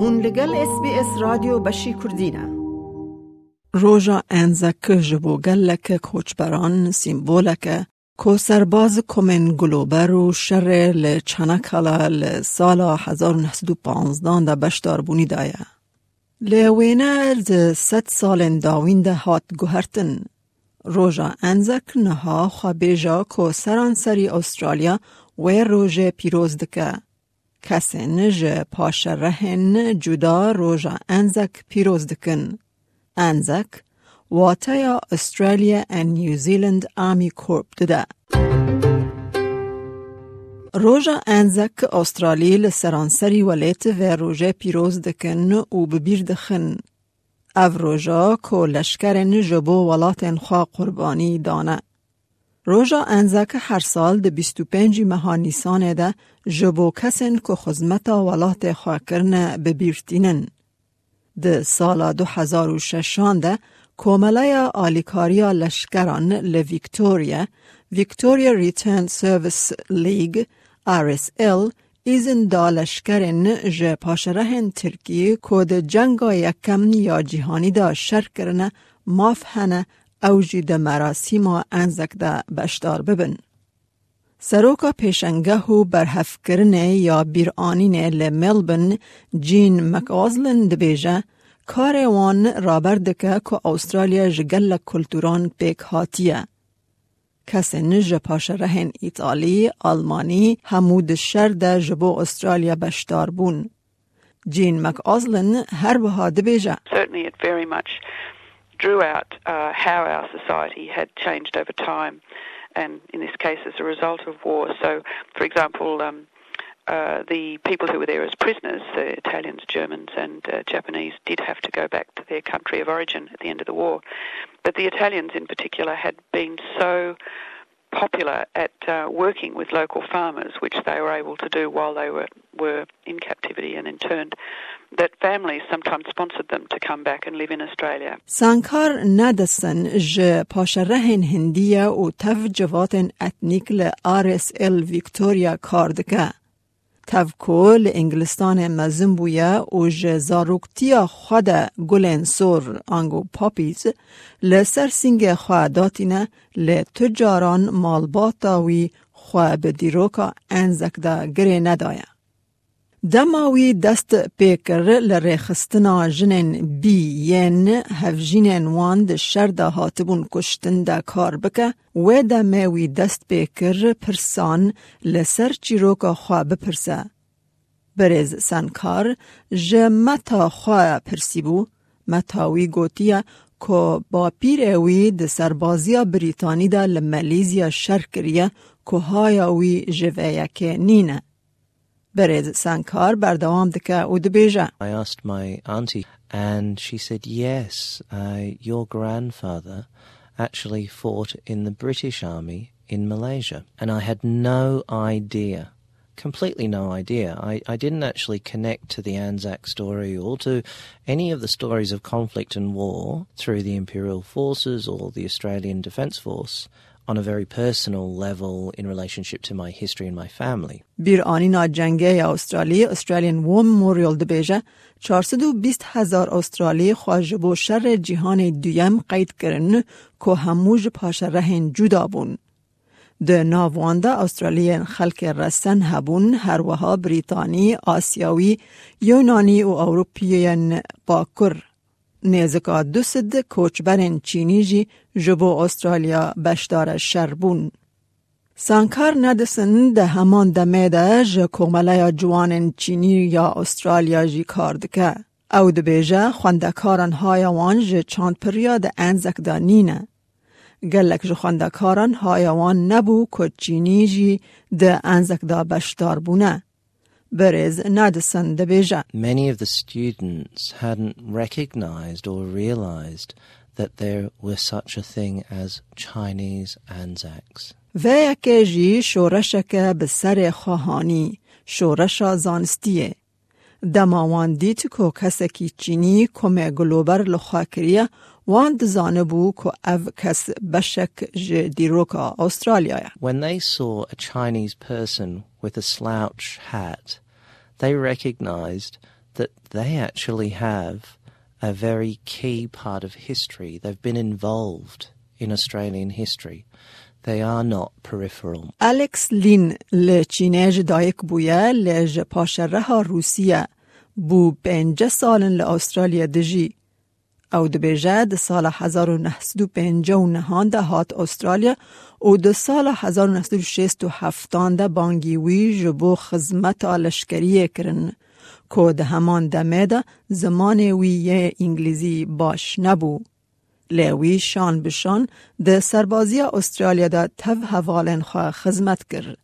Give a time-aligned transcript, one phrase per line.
[0.00, 2.48] هون لگل اس بی اس رادیو بشی کردینه
[3.74, 7.68] روژا انزک جبو گلک کوچبران سیمبولک
[8.18, 15.66] کو سرباز کومن گلوبر و شر لچنکالا لسالا 1915 دا بشدار بونی دایه.
[16.40, 20.24] لیوینه د ست سال داوین ده هات گوهرتن.
[20.84, 24.98] روژا انزک نها خوابیجا کو سرانسری استرالیا
[25.38, 27.07] و روژه پیروز دکه.
[27.62, 32.58] کسین جه پاشرهن جدا روژا انزک پیروز دکن.
[33.16, 33.66] انزک
[34.30, 38.04] واتایا استرالیا New Zealand Army Corp دده.
[40.74, 46.76] روژا انزک استرالی لسرانسری ولیت و روژه پیروز دکن و ببیر دخن.
[47.56, 51.78] او روژا که لشکر جبو ولات خواه قربانی دانه.
[52.70, 56.14] روژا انزک هر سال ده 25 ماه نیسان ده
[56.46, 60.46] جبو کسن که خزمتا ولات خواه کرنه ببیرتینن.
[61.40, 63.58] ده سال 2006 ده
[63.96, 67.46] کوملای آلیکاریا لشکران لویکتوریا
[67.92, 70.44] ویکتوریا ریترن سرویس لیگ
[70.88, 71.72] RSL
[72.02, 78.72] ایزن دا لشکرن جه پاشرهن ترکیه کود جنگا یکم یا جهانی دا شر کرنه
[79.06, 79.86] ماف هنه
[80.22, 83.36] اوجی ده مراسیما انزک ده بشدار ببن.
[84.38, 88.98] سروکا پیشنگه و برحف کرنه یا بیرانینه لملبن
[89.40, 91.22] جین مکازلن دبیجه
[91.66, 96.44] کار وان رابردکه که استرالیا جگل کلتوران پیک هاتیه.
[97.46, 103.70] کسی نج پاشرهن ایتالی، آلمانی، همود شر ده جبو استرالیا بشدار بون.
[104.48, 106.76] جین مک آزلن هر بها دبیجه.
[108.78, 112.20] Drew out uh, how our society had changed over time
[112.76, 114.74] and in this case as a result of war.
[114.80, 115.02] So,
[115.36, 116.26] for example, um,
[116.86, 121.40] uh, the people who were there as prisoners, the Italians, Germans, and uh, Japanese, did
[121.40, 124.00] have to go back to their country of origin at the end of the war.
[124.62, 127.16] But the Italians, in particular, had been so
[127.93, 132.09] popular at uh, working with local farmers, which they were able to do while they
[132.09, 132.27] were,
[132.63, 134.33] were in captivity and interned,
[134.97, 138.17] that families sometimes sponsored them to come back and live in Australia.
[138.25, 146.36] سانکار ندسن ج پاشرهن هندیه و تف جواتن اتنیک ل RSL ویکتوریا کاردکه.
[147.10, 151.50] تفکل انگلستان مزم بویا و جزاروکتیا خود
[151.88, 153.86] گلن سور آنگو پاپیز
[154.42, 161.60] لسر سینگ خواه داتینه لتجاران مالباتاوی خواه بدیروکا انزک دا گره
[163.03, 163.25] ندایا.
[163.25, 167.67] دماوی دست پیکر لرخستنا جنن بی ین
[168.01, 174.73] هفجینن وان ده شرده هاتبون کشتن ده کار بکه و دماوی دست پیکر پرسان
[175.05, 177.05] لسر چیروکا خواه بپرسه.
[177.97, 179.15] برز سنکار
[179.51, 181.65] جه متا خواه پرسیبو
[182.07, 183.23] متاوی گوتیه
[183.67, 188.51] که با پیروی ده سربازیا بریتانی ده لملیزیا شر کریه
[188.85, 191.21] که هایاوی جوه که نینه.
[192.15, 194.67] برز سنکار بردوام دکه او دبیجه.
[194.81, 199.87] I asked my auntie, and she said, yes, uh, your grandfather
[200.37, 203.65] actually fought in the British Army in Malaysia.
[203.79, 205.71] And I had no idea,
[206.15, 207.37] completely no idea.
[207.41, 210.63] I, I didn't actually connect to the Anzac story or to
[211.07, 215.81] any of the stories of conflict and war through the Imperial Forces or the Australian
[215.81, 216.67] Defence Force
[217.08, 220.82] On a very personal level in relationship to my history and my family.
[220.98, 224.62] بیر آنینا جنگه استرالی استرالیان ووم موریال دبیجه
[225.00, 229.84] 420 هزار استرالی خواجب شر جهان دویم قید کرن
[230.24, 232.38] که هموج پاشرهن جدا بون.
[233.26, 238.58] ده ناوانده استرالیان خلق رسن هبون هر وها بریتانی، آسیاوی،
[239.00, 241.67] یونانی و اوروپیین باکر.
[242.22, 247.70] نیزکا دو سد کوچبرن چینی جی جبو استرالیا بشدار شربون.
[248.56, 255.14] سانکار ندسن ده همان دمه ده ج کوملای جوان چینی یا استرالیا جی کاردکه.
[255.52, 260.08] او ده بیجه خوندکاران هایوان ج چاند پریا ده انزک دا نینه.
[260.92, 264.40] گلک ج خوندکاران هایوان نبو که چینی جی
[264.78, 266.62] ده انزک دا بشدار بونه.
[267.31, 269.03] Berez Nadison de Beja.
[269.13, 273.33] Many of the students hadn't recognized or realized
[273.75, 277.73] that there was such a thing as Chinese Anzacs.
[277.95, 283.15] ویکه جی شورشک به سر خواهانی شورش زانستیه.
[283.93, 288.09] دماوان دیت کو کسکی چینی کم گلوبر لخاکریه
[288.47, 293.11] وان دزانه بو که او کس بشک ج دیروکا استرالیا.
[293.19, 297.19] When they saw a Chinese person with a slouch hat,
[297.79, 298.97] they recognized
[299.35, 301.17] that they actually have
[301.61, 303.79] a very key part of history.
[303.81, 305.01] They've been involved
[305.37, 306.65] in Australian history.
[307.23, 308.73] They are not peripheral.
[308.81, 313.67] الکس لین لچینه دایک بویا لج پاشره روسیه
[314.15, 316.75] بو پنج سالن لأسترالیا دجی
[317.52, 321.76] او دبیجه د سال 1959 ده هات استرالیا
[322.18, 328.12] او د سال 1967 ده بانگیوی جبو خزمت لشکریه کرن
[328.74, 333.20] که ده همان دمه ده زمان وی انگلیزی باش نبو.
[333.90, 335.28] لیوی شان بشان
[335.64, 339.38] ده سربازی استرالیا ده تف حوالن خواه خزمت کرد.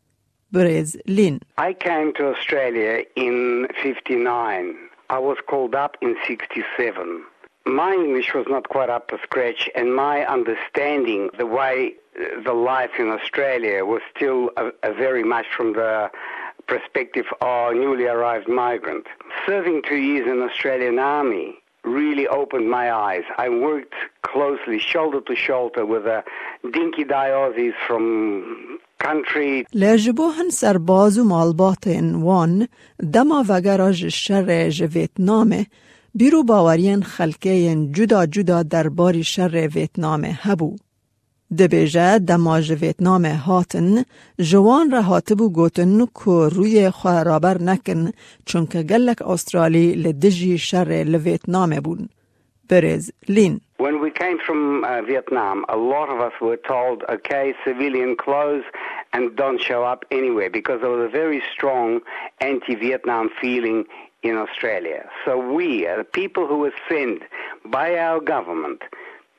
[0.55, 1.41] Brez Lin.
[1.59, 4.77] I came to Australia in 59.
[5.11, 7.25] I was called up in 67.
[7.67, 12.53] my English was not quite up to scratch, and my understanding the way uh, the
[12.53, 16.11] life in Australia was still a, a very much from the
[16.67, 19.07] perspective of a newly arrived migrant.
[19.47, 23.25] Serving two years in the Australian Army really opened my eyes.
[23.37, 26.25] I worked closely, shoulder to shoulder, with a
[26.73, 29.67] dinky-di Aussies from country.
[29.75, 32.69] لجبوهن سرباز و مالباطن وان
[33.13, 34.71] دما وگراج شر
[36.17, 40.77] بیرو باورین خلکه جدا جدا درباری شر ویتنام هبو.
[41.59, 44.05] دبیجه دماج ویتنام هاتن
[44.39, 48.11] جوان را هاتبو گوتن که روی خواه رابر نکن
[48.47, 52.09] چونکه گلک استرالی لدجی شر لویتنام بون.
[52.71, 57.55] برز لین When we came from uh, Vietnam, a lot of us were told, okay,
[57.65, 58.65] civilian clothes
[59.14, 62.02] and don't show up anywhere because there was a very strong
[62.42, 63.86] anti-Vietnam feeling
[64.24, 65.08] in Australia.
[65.26, 67.24] So we, uh, the people who were sent
[67.66, 68.82] by our government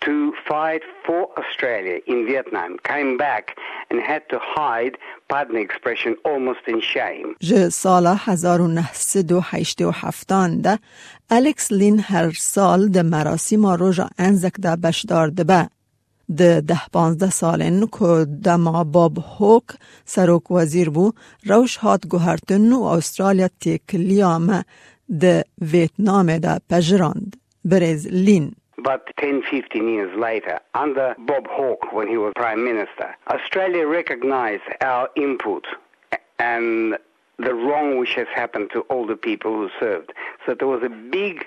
[0.06, 3.54] to fight for Australia in Vietnam, came back
[3.90, 4.96] and had to hide,
[5.28, 7.36] pardon the expression, almost in shame.
[7.40, 10.78] ج سال 1987 ده
[11.30, 15.70] الکس لین هر سال ده مراسم روژا انزک ده بشدار ده
[16.28, 16.36] به.
[16.36, 19.64] ده ده پانزده سالن که دما باب هوک
[20.04, 21.12] سروک وزیر بو
[21.46, 24.64] روش هات گوهرتن و استرالیا تکلیام
[25.20, 27.36] ده ویتنام ده پجراند.
[27.64, 28.52] برز لین
[28.82, 34.62] But 10, 15 years later, under Bob Hawke, when he was Prime Minister, Australia recognized
[34.80, 35.66] our input
[36.38, 36.96] and
[37.38, 40.12] the wrong which has happened to all the people who served.
[40.46, 41.46] So there was a big